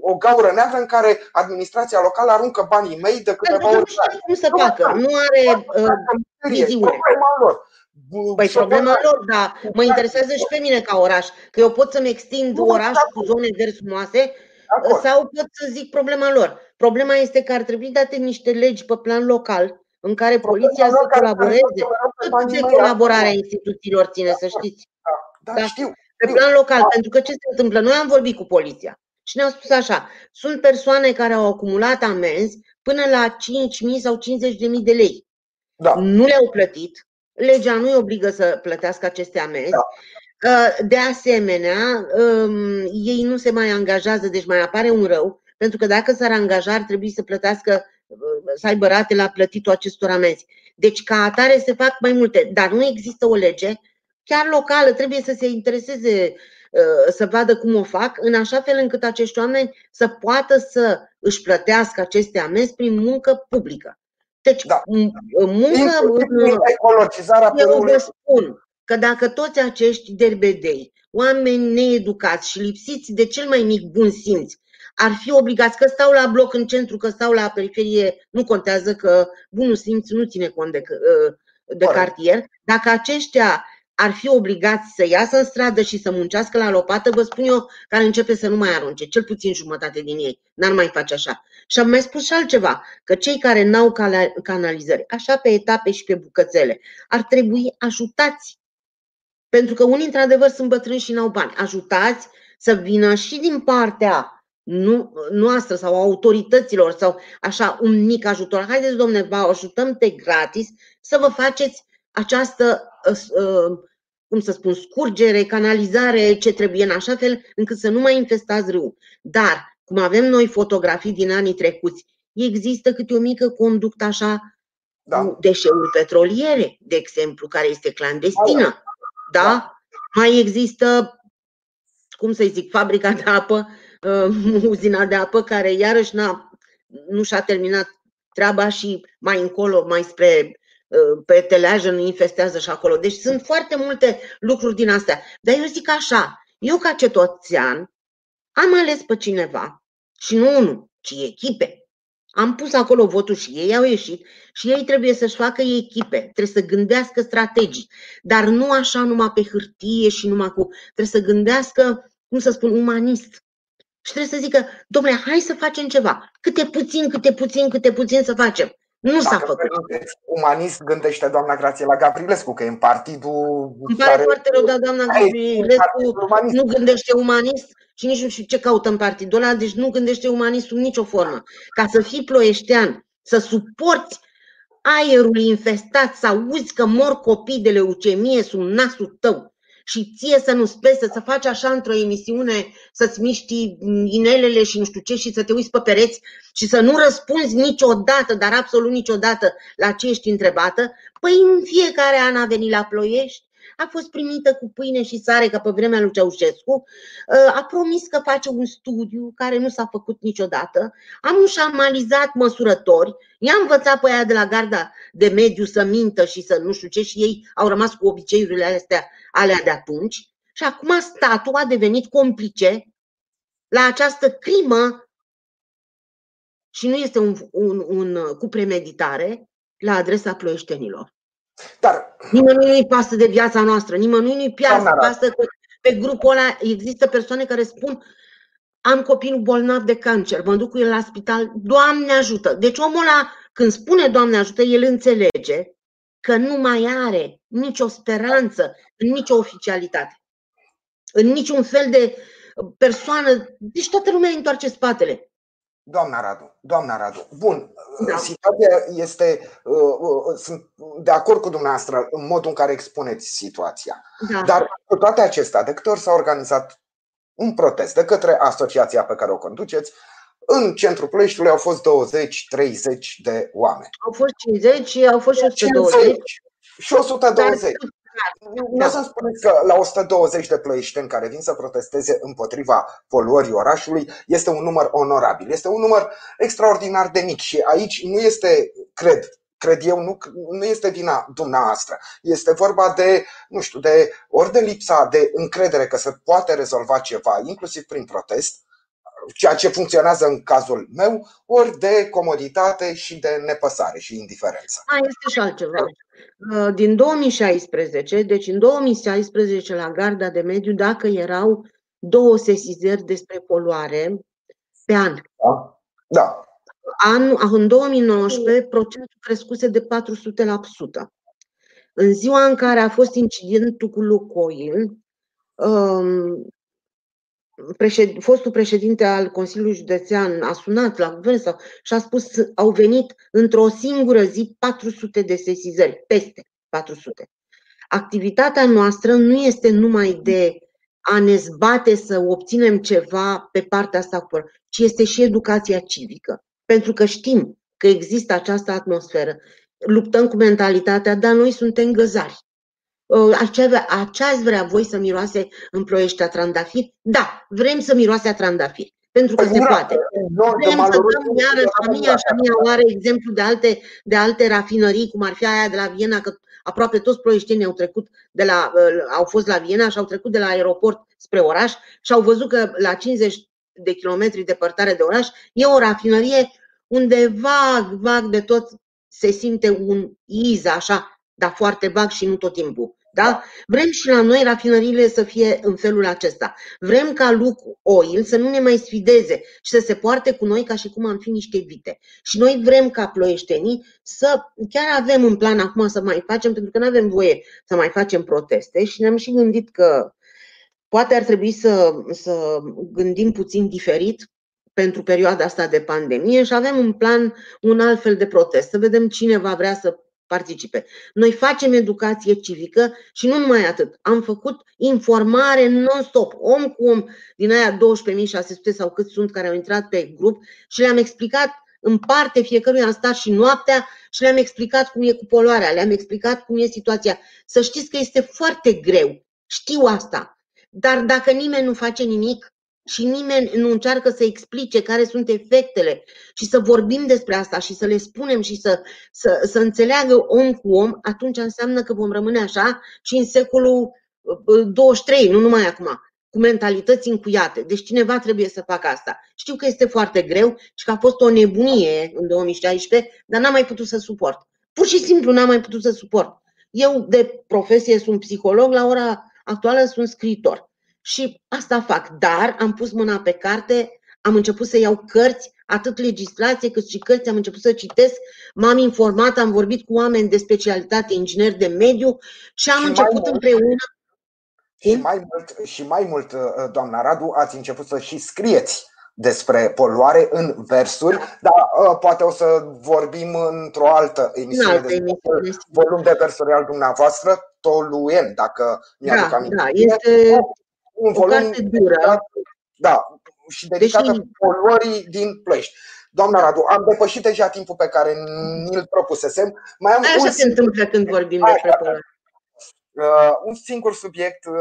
[0.00, 3.78] o gaură neagră în care administrația locală aruncă banii mei de câteva ori.
[3.78, 6.98] Nu știu cum să facă, nu are uh, viziune.
[7.40, 7.68] Lor.
[8.36, 9.52] Păi problema lor, da.
[9.72, 11.26] Mă interesează și pe mine ca oraș.
[11.50, 14.32] Că eu pot să-mi extind orașul cu zone verzi frumoase
[15.02, 16.60] sau pot să zic problema lor.
[16.76, 21.06] Problema este că ar trebui date niște legi pe plan local în care poliția să
[21.18, 21.82] colaboreze.
[22.30, 24.88] Tot de colaborarea instituțiilor ține, să știți.
[25.40, 25.92] Da, da, știu.
[26.16, 27.80] Pe plan local, pentru că ce se întâmplă?
[27.80, 32.58] Noi am vorbit cu poliția și ne-au spus așa, sunt persoane care au acumulat amenzi
[32.82, 33.36] până la
[33.94, 34.20] 5.000 sau 50.000
[34.82, 35.26] de lei.
[35.76, 35.94] Da.
[35.94, 37.06] Nu le-au plătit,
[37.40, 39.70] legea nu îi obligă să plătească aceste amenzi.
[39.70, 39.88] Da.
[40.48, 45.78] Uh, de asemenea, um, ei nu se mai angajează, deci mai apare un rău, pentru
[45.78, 48.18] că dacă s-ar angaja, ar trebui să plătească, uh,
[48.54, 50.46] să aibă rate la plătitul acestor amenzi.
[50.74, 53.72] Deci, ca atare, se fac mai multe, dar nu există o lege,
[54.24, 56.34] chiar locală, trebuie să se intereseze
[56.70, 61.00] uh, să vadă cum o fac, în așa fel încât acești oameni să poată să
[61.18, 63.99] își plătească aceste amenzi prin muncă publică.
[64.42, 64.82] Deci, da.
[64.86, 73.26] muncă ecologizarea eu vă spun că dacă toți acești derbedei, oameni needucați și lipsiți de
[73.26, 74.52] cel mai mic bun simț,
[74.94, 78.94] ar fi obligați că stau la bloc în centru, că stau la periferie, nu contează
[78.94, 80.82] că bunul simț nu ține cont de,
[81.64, 82.44] de cartier.
[82.64, 87.22] Dacă aceștia ar fi obligați să iasă în stradă și să muncească la lopată, vă
[87.22, 90.40] spun eu că ar începe să nu mai arunce, cel puțin jumătate din ei.
[90.54, 91.44] N-ar mai face așa.
[91.72, 93.92] Și am mai spus și altceva, că cei care n-au
[94.42, 98.58] canalizări, așa pe etape și pe bucățele, ar trebui ajutați.
[99.48, 101.54] Pentru că unii, într-adevăr, sunt bătrâni și n-au bani.
[101.56, 102.28] Ajutați
[102.58, 108.66] să vină și din partea nu, noastră sau autorităților sau așa un mic ajutor.
[108.68, 110.68] Haideți, domne, vă ajutăm pe gratis
[111.00, 113.78] să vă faceți această uh, uh,
[114.28, 118.70] cum să spun, scurgere, canalizare, ce trebuie, în așa fel încât să nu mai infestați
[118.70, 118.96] râul.
[119.20, 124.58] Dar, cum avem noi fotografii din anii trecuți, există câte o mică conductă așa
[125.02, 125.18] da.
[125.20, 128.82] cu deșeuri petroliere, de exemplu, care este clandestină.
[129.32, 129.42] Da?
[129.42, 129.82] da?
[130.14, 131.18] Mai există,
[132.10, 133.68] cum să zic, fabrica de apă,
[134.00, 136.50] uh, uzina de apă, care iarăși n-a,
[137.08, 137.86] nu și-a terminat
[138.34, 142.96] treaba și mai încolo, mai spre Uh, pe teleajă nu infestează și acolo.
[142.96, 145.22] Deci sunt foarte multe lucruri din astea.
[145.40, 147.90] Dar eu zic așa, eu ca cetățean
[148.52, 149.79] am ales pe cineva
[150.20, 151.84] și nu unul, ci echipe.
[152.30, 156.46] Am pus acolo votul și ei au ieșit și ei trebuie să-și facă echipe, trebuie
[156.46, 157.88] să gândească strategii,
[158.22, 160.68] dar nu așa numai pe hârtie și numai cu...
[160.94, 163.44] Trebuie să gândească, cum să spun, umanist.
[164.00, 166.30] Și trebuie să zică, domnule, hai să facem ceva.
[166.40, 168.72] Câte puțin, câte puțin, câte puțin să facem.
[168.98, 169.58] Nu s-a făcut.
[170.24, 173.72] Umanist gândește doamna la Gavrilescu, că e în partidul.
[173.80, 174.22] Îmi pare care...
[174.22, 176.12] foarte rău, dar doamna Gavrilescu
[176.50, 180.28] nu gândește umanist și nici nu știu ce caută în partidul ăla, deci nu gândește
[180.28, 181.42] umanist sub nicio formă.
[181.68, 184.18] Ca să fii ploieștean, să suporți
[184.82, 190.52] aerul infestat, să auzi că mor copii de leucemie sub nasul tău, și ție să
[190.52, 195.32] nu-ți plese, să faci așa într-o emisiune, să-ți miști inelele și nu știu ce și
[195.32, 196.20] să te uiți pe pereți
[196.54, 202.16] și să nu răspunzi niciodată, dar absolut niciodată la ce ești întrebată, păi în fiecare
[202.16, 203.48] an a venit la Ploiești,
[203.80, 206.84] a fost primită cu pâine și sare ca pe vremea lui Ceaușescu,
[207.28, 213.16] ă, a promis că face un studiu care nu s-a făcut niciodată, am ușamalizat măsurători,
[213.38, 216.88] i-am învățat pe aia de la garda de mediu să mintă și să nu știu
[216.88, 220.28] ce și ei au rămas cu obiceiurile astea alea de atunci.
[220.52, 222.84] Și acum statul a devenit complice
[223.68, 225.04] la această crimă
[226.70, 231.12] și nu este un, un, un cu premeditare la adresa ploieștenilor.
[231.80, 232.16] Dar...
[232.30, 235.44] Nimănui nu-i pasă de viața noastră, nimănui nu-i pasă, pasă că
[235.80, 238.02] pe grupul ăla există persoane care spun
[238.80, 242.54] am copilul bolnav de cancer, mă duc cu el la spital, Doamne ajută.
[242.54, 245.64] Deci omul ăla, când spune Doamne ajută, el înțelege
[246.20, 250.20] că nu mai are nicio speranță în nicio oficialitate,
[251.12, 252.16] în niciun fel de
[252.78, 253.46] persoană.
[253.58, 255.29] Deci toată lumea îi întoarce spatele.
[255.90, 257.72] Doamna Radu, doamna Radu, bun,
[258.06, 258.16] da.
[258.16, 264.04] situația este, uh, uh, sunt de acord cu dumneavoastră în modul în care expuneți situația.
[264.32, 264.42] Da.
[264.42, 266.80] Dar cu toate acestea, de câte ori s-a organizat
[267.34, 269.92] un protest de către asociația pe care o conduceți.
[270.46, 271.82] În centrul Ploieștiului au fost 20-30
[273.22, 273.90] de oameni.
[274.06, 276.00] Au fost 50 și au fost și 120.
[276.00, 276.42] 50
[276.78, 277.72] și 120.
[278.70, 284.10] Nu să-mi spuneți că la 120 de plăieșteni care vin să protesteze împotriva poluării orașului
[284.26, 289.28] este un număr onorabil, este un număr extraordinar de mic și aici nu este, cred,
[289.58, 290.18] cred eu, nu,
[290.50, 291.98] nu este vina dumneavoastră.
[292.22, 296.98] Este vorba de, nu știu, de ori de lipsa de încredere că se poate rezolva
[296.98, 298.62] ceva, inclusiv prin protest,
[299.34, 304.82] ceea ce funcționează în cazul meu, ori de comoditate și de nepăsare și indiferență.
[304.90, 305.84] Mai este și altceva.
[306.52, 311.66] Uh, din 2016, deci în 2016 la Garda de Mediu, dacă erau
[311.98, 314.18] două sesizări despre poluare
[314.84, 315.14] pe an.
[315.14, 315.80] Da.
[316.06, 316.44] da.
[316.96, 319.86] An, în 2019, procentul crescuse de 400%.
[321.94, 324.90] În ziua în care a fost incidentul cu Lucoil,
[325.54, 326.46] um,
[327.76, 332.50] președ, fostul președinte al Consiliului Județean a sunat la guvern sau, și a spus că
[332.54, 337.30] au venit într-o singură zi 400 de sesizări, peste 400.
[337.88, 340.58] Activitatea noastră nu este numai de
[341.00, 344.26] a ne zbate să obținem ceva pe partea asta,
[344.68, 346.44] ci este și educația civică.
[346.64, 349.36] Pentru că știm că există această atmosferă.
[349.86, 352.38] Luptăm cu mentalitatea, dar noi suntem găzari.
[354.10, 356.84] Ce ați vrea voi să miroase în ploiești a trandafir?
[357.00, 358.86] Da, vrem să miroase a trandafir.
[359.12, 359.98] Pentru că păi se poate.
[360.34, 365.32] Vrem să dăm iară Șamia, Șamia are exemplu de alte, de alte rafinării, cum ar
[365.32, 368.72] fi aia de la Viena, că aproape toți ploieștenii au trecut de la,
[369.16, 372.48] au fost la Viena și au trecut de la aeroport spre oraș și au văzut
[372.48, 376.50] că la 50 de kilometri departare de oraș e o rafinărie
[376.86, 378.68] unde vag, vag de tot
[379.08, 382.98] se simte un iz așa, dar foarte vag și nu tot timpul.
[383.12, 383.42] Da?
[383.66, 386.54] Vrem și la noi rafinările să fie în felul acesta.
[386.78, 390.62] Vrem ca Luc Oil să nu ne mai sfideze și să se poarte cu noi
[390.62, 391.98] ca și cum am fi niște vite.
[392.22, 396.70] Și noi vrem ca ploieștenii să chiar avem în plan acum să mai facem, pentru
[396.70, 400.14] că nu avem voie să mai facem proteste și ne-am și gândit că
[400.88, 402.58] poate ar trebui să, să
[402.92, 404.30] gândim puțin diferit
[404.72, 408.68] pentru perioada asta de pandemie și avem un plan un alt fel de protest.
[408.68, 409.96] Să vedem cine va vrea să
[410.30, 410.86] participe.
[411.14, 413.98] Noi facem educație civică și nu numai atât.
[414.02, 417.04] Am făcut informare non-stop, om cu om,
[417.36, 417.78] din aia 12.600
[418.76, 422.92] sau cât sunt care au intrat pe grup și le-am explicat în parte fiecăruia am
[422.92, 427.18] stat și noaptea și le-am explicat cum e cu poluarea, le-am explicat cum e situația.
[427.46, 430.38] Să știți că este foarte greu, știu asta,
[430.70, 432.52] dar dacă nimeni nu face nimic,
[432.90, 437.74] și nimeni nu încearcă să explice care sunt efectele și să vorbim despre asta și
[437.74, 442.12] să le spunem și să, să, să înțeleagă om cu om, atunci înseamnă că vom
[442.12, 443.90] rămâne așa și în secolul
[444.72, 446.00] 23, nu numai acum,
[446.30, 447.60] cu mentalități încuiate.
[447.60, 449.20] Deci cineva trebuie să facă asta.
[449.34, 453.52] Știu că este foarte greu și că a fost o nebunie în 2016, dar n-am
[453.52, 454.38] mai putut să suport.
[454.72, 456.42] Pur și simplu n-am mai putut să suport.
[456.70, 460.69] Eu de profesie sunt psiholog, la ora actuală sunt scriitor
[461.00, 462.08] și asta fac.
[462.08, 466.98] Dar am pus mâna pe carte, am început să iau cărți, atât legislație cât și
[466.98, 468.14] cărți, am început să citesc,
[468.54, 472.18] m-am informat, am vorbit cu oameni de specialitate, ingineri de mediu
[472.54, 473.74] și am și început împreună.
[474.76, 476.40] Și mai, mult, și mai mult, uh,
[476.72, 482.30] doamna Radu, ați început să și scrieți despre poluare în versuri, dar uh, poate o
[482.30, 482.44] să
[482.80, 489.36] vorbim într-o altă emisiune, altă emisiune volum de versuri al dumneavoastră, Toluen, dacă mi-aduc da,
[489.36, 489.56] aminte.
[489.56, 490.36] Da, este
[491.00, 492.18] un volum dură.
[492.76, 493.06] Da,
[493.48, 494.20] și dedicată Deși...
[494.38, 495.74] poluării din Ploiești.
[496.10, 498.14] Doamna Radu, am depășit deja timpul pe care
[498.68, 499.60] ni-l propusesem.
[499.78, 502.04] Mai am Așa un se întâmplă când vorbim despre poluare.
[502.92, 504.54] Uh, un singur subiect uh,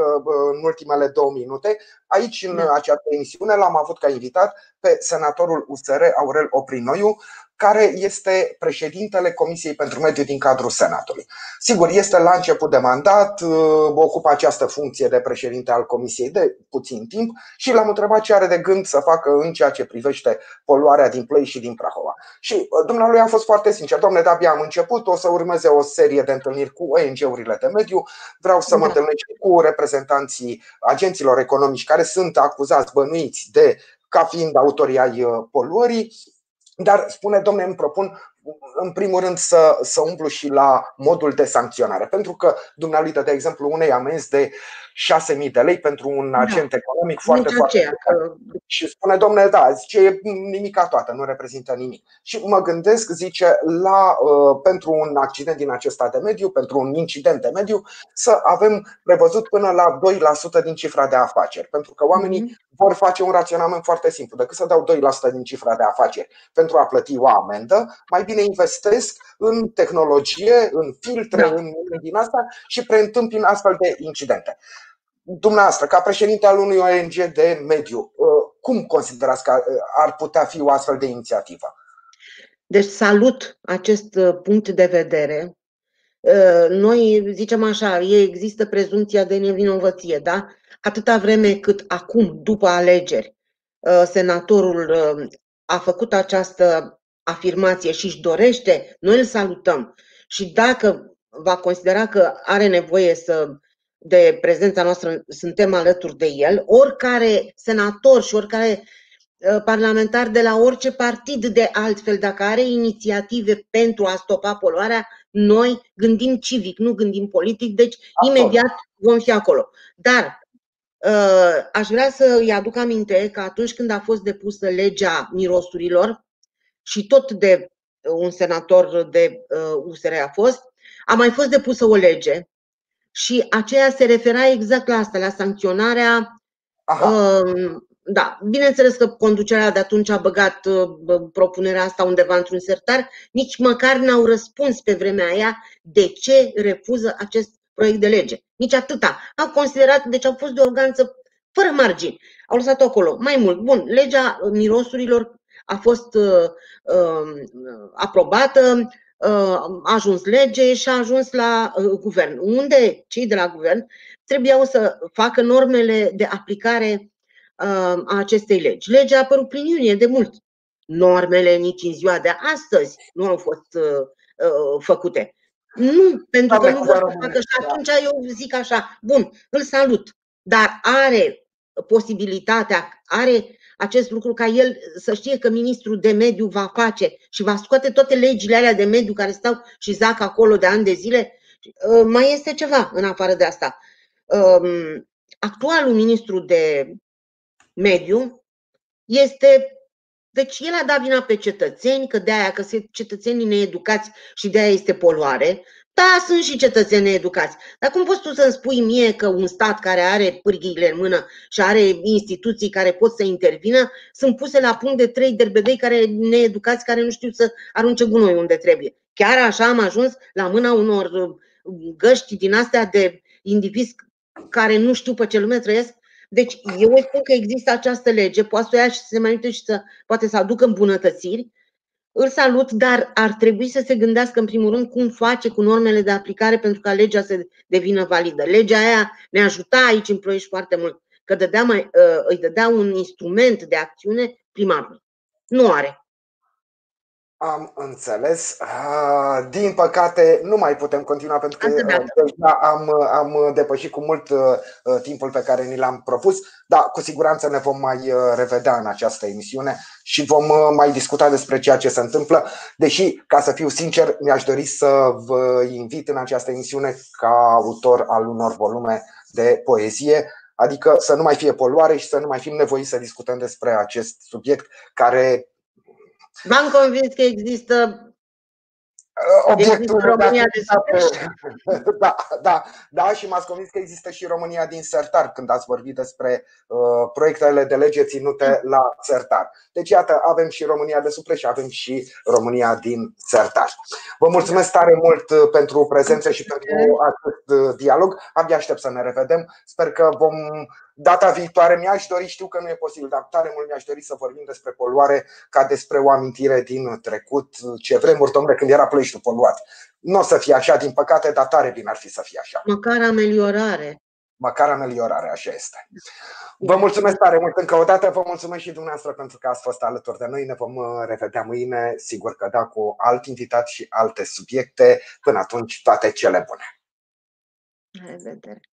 [0.54, 1.78] în ultimele două minute.
[2.08, 2.73] Aici, în da.
[2.73, 7.17] această emisiune, l-am avut ca invitat pe senatorul USR Aurel Oprinoiu,
[7.60, 11.26] care este președintele Comisiei pentru Mediu din cadrul Senatului.
[11.60, 13.52] Sigur, este la început de mandat, uh,
[13.93, 18.48] ocupă această funcție de președinte al Comisiei de puțin timp și l-am întrebat ce are
[18.48, 22.13] de gând să facă în ceea ce privește poluarea din Plăi și din Prahova.
[22.39, 25.68] Și uh, dumnealui a fost foarte sincer, domnule, de abia am început, o să urmeze
[25.68, 28.03] o serie de întâlniri cu ONG-urile de mediu,
[28.39, 28.88] vreau să mă da.
[28.88, 33.78] întâlnesc cu reprezentanții agenților economici care sunt acuzați, bănuiți de
[34.10, 36.12] ca fiind autorii ai uh, poluării
[36.84, 38.17] dar spune, domnule, îmi propun
[38.76, 42.08] în primul rând, să, să umplu și la modul de sancționare.
[42.08, 44.52] Pentru că dumneavoastră, de exemplu, unei amenzi de
[45.00, 46.38] 6.000 de lei pentru un da.
[46.38, 46.78] agent da.
[46.78, 48.34] economic foarte, Nici foarte aceea, că...
[48.66, 50.20] Și spune, domnule, da, zice, e
[50.52, 52.04] nimica toată, nu reprezintă nimic.
[52.24, 56.93] Și mă gândesc, zice, la uh, pentru un accident din acesta de mediu, pentru un
[56.93, 57.82] incident de mediu,
[58.14, 60.00] să avem prevăzut până la
[60.60, 61.68] 2% din cifra de afaceri.
[61.68, 62.76] Pentru că oamenii mm-hmm.
[62.76, 64.38] vor face un raționament foarte simplu.
[64.38, 64.86] Decât să dau
[65.30, 70.70] 2% din cifra de afaceri pentru a plăti o amendă, mai bine investesc în tehnologie,
[70.72, 71.54] în filtre, da.
[71.54, 71.72] în
[72.02, 74.58] din asta și preîntâmpin astfel de incidente.
[75.32, 78.28] Dumneavoastră, ca președinte al unui ONG de mediu, uh,
[78.62, 81.74] cum considerați că uh, ar putea fi o astfel de inițiativă?
[82.66, 85.54] Deci salut acest uh, punct de vedere.
[86.70, 90.48] Noi zicem așa, există prezumția de nevinovăție, da?
[90.82, 93.36] Atâta vreme cât acum, după alegeri,
[94.06, 94.96] senatorul
[95.66, 96.99] a făcut această
[97.30, 99.95] afirmație și își dorește, noi îl salutăm.
[100.27, 103.59] Și dacă va considera că are nevoie să
[104.01, 108.84] de prezența noastră, suntem alături de el, oricare senator și oricare
[109.38, 115.07] uh, parlamentar de la orice partid de altfel, dacă are inițiative pentru a stopa poluarea,
[115.30, 118.38] noi gândim civic, nu gândim politic, deci acolo.
[118.39, 119.69] imediat vom fi acolo.
[119.95, 120.39] Dar
[120.97, 126.27] uh, aș vrea să îi aduc aminte că atunci când a fost depusă legea mirosurilor
[126.82, 127.67] și tot de
[128.01, 129.45] un senator de
[129.84, 130.61] USR uh, a fost,
[131.05, 132.47] a mai fost depusă o lege
[133.11, 136.41] și aceea se refera exact la asta, la sancționarea.
[137.03, 140.89] Uh, da, bineînțeles că conducerea de atunci a băgat uh,
[141.34, 147.15] propunerea asta undeva într-un sertar, nici măcar n-au răspuns pe vremea aia de ce refuză
[147.17, 148.38] acest proiect de lege.
[148.55, 149.19] Nici atâta.
[149.36, 151.15] Au considerat, deci au fost de organță
[151.51, 152.21] fără margini.
[152.47, 153.17] Au lăsat acolo.
[153.19, 155.39] Mai mult, bun, legea mirosurilor
[155.70, 156.49] a fost uh,
[156.84, 157.43] uh,
[157.93, 158.89] aprobată,
[159.84, 163.88] a ajuns lege și a ajuns la uh, guvern, unde cei de la guvern
[164.24, 167.11] trebuiau să facă normele de aplicare
[167.55, 168.91] uh, a acestei legi.
[168.91, 170.34] Legea a apărut prin iunie de mult.
[170.86, 175.36] Normele nici în ziua de astăzi nu au fost uh, făcute.
[175.74, 180.15] Nu, pentru că nu vor să facă și atunci eu zic așa, bun, îl salut,
[180.41, 181.49] dar are
[181.88, 187.43] posibilitatea, are acest lucru ca el să știe că ministrul de mediu va face și
[187.43, 190.93] va scoate toate legile alea de mediu care stau și zac acolo de ani de
[190.93, 191.34] zile.
[191.89, 193.77] Uh, mai este ceva în afară de asta.
[194.25, 195.07] Um,
[195.39, 196.93] actualul ministru de
[197.73, 198.43] mediu
[199.05, 199.73] este
[200.32, 204.59] deci el a dat vina pe cetățeni, că de aia că cetățenii needucați și de
[204.59, 205.63] aia este poluare.
[205.94, 207.58] Da, sunt și cetățeni educați.
[207.80, 211.26] Dar cum poți tu să-mi spui mie că un stat care are pârghiile în mână
[211.50, 216.06] și are instituții care pot să intervină sunt puse la punct de trei derbedei care
[216.06, 218.96] needucați, care nu știu să arunce gunoi unde trebuie?
[219.14, 221.36] Chiar așa am ajuns la mâna unor uh,
[221.98, 223.96] găști din astea de indivizi
[224.50, 225.94] care nu știu pe ce lume trăiesc?
[226.30, 229.32] Deci eu spun că există această lege, poate să o ia și să se mai
[229.32, 231.52] uite și să poate să aducă îmbunătățiri,
[232.22, 236.01] îl salut, dar ar trebui să se gândească în primul rând cum face cu normele
[236.01, 238.43] de aplicare pentru ca legea să devină validă.
[238.43, 242.67] Legea aia ne ajuta aici în Ploiești foarte mult, că dădea mai, uh, îi dădea
[242.67, 245.01] un instrument de acțiune primarului.
[245.47, 246.07] Nu are.
[247.42, 248.58] Am înțeles.
[248.60, 254.30] Ah, din păcate, nu mai putem continua pentru că deja am, am depășit cu mult
[254.30, 254.40] uh,
[254.84, 256.38] uh, timpul pe care ni l-am propus.
[256.68, 261.30] Da, cu siguranță ne vom mai uh, revedea în această emisiune și vom mai discuta
[261.30, 262.48] despre ceea ce se întâmplă.
[262.78, 268.06] Deși, ca să fiu sincer, mi-aș dori să vă invit în această emisiune ca autor
[268.08, 272.40] al unor volume de poezie, adică să nu mai fie poluare și să nu mai
[272.40, 275.50] fim nevoiți să discutăm despre acest subiect care
[276.44, 278.09] V-am convins că există
[279.43, 280.61] obiectul România de
[281.99, 285.95] da, da, da, și m-ați convins că există și România din sertar când ați vorbit
[285.95, 286.80] despre uh,
[287.13, 289.51] proiectele de lege ținute la sertar.
[289.74, 293.70] Deci, iată, avem și România de supre și avem și România din sertar.
[294.20, 298.20] Vă mulțumesc tare mult uh, pentru prezență și pentru acest uh, dialog.
[298.34, 299.53] Abia aștept să ne revedem.
[299.65, 300.36] Sper că vom
[301.01, 304.15] Data viitoare mi-aș dori, știu că nu e posibil, dar tare mult mi-aș dori să
[304.20, 309.22] vorbim despre poluare ca despre o amintire din trecut, ce vremuri, domnule, când era Ploieștiul
[309.22, 309.62] poluat.
[309.99, 312.62] Nu o să fie așa, din păcate, dar tare bine ar fi să fie așa.
[312.66, 314.01] Măcar ameliorare.
[314.36, 315.88] Măcar ameliorare, așa este.
[316.57, 319.82] Vă mulțumesc tare mult încă o dată, vă mulțumesc și dumneavoastră pentru că ați fost
[319.82, 320.45] alături de noi.
[320.45, 325.01] Ne vom uh, revedea mâine, sigur că da, cu alt invitat și alte subiecte.
[325.22, 326.64] Până atunci, toate cele bune.
[327.91, 328.60] La revedere!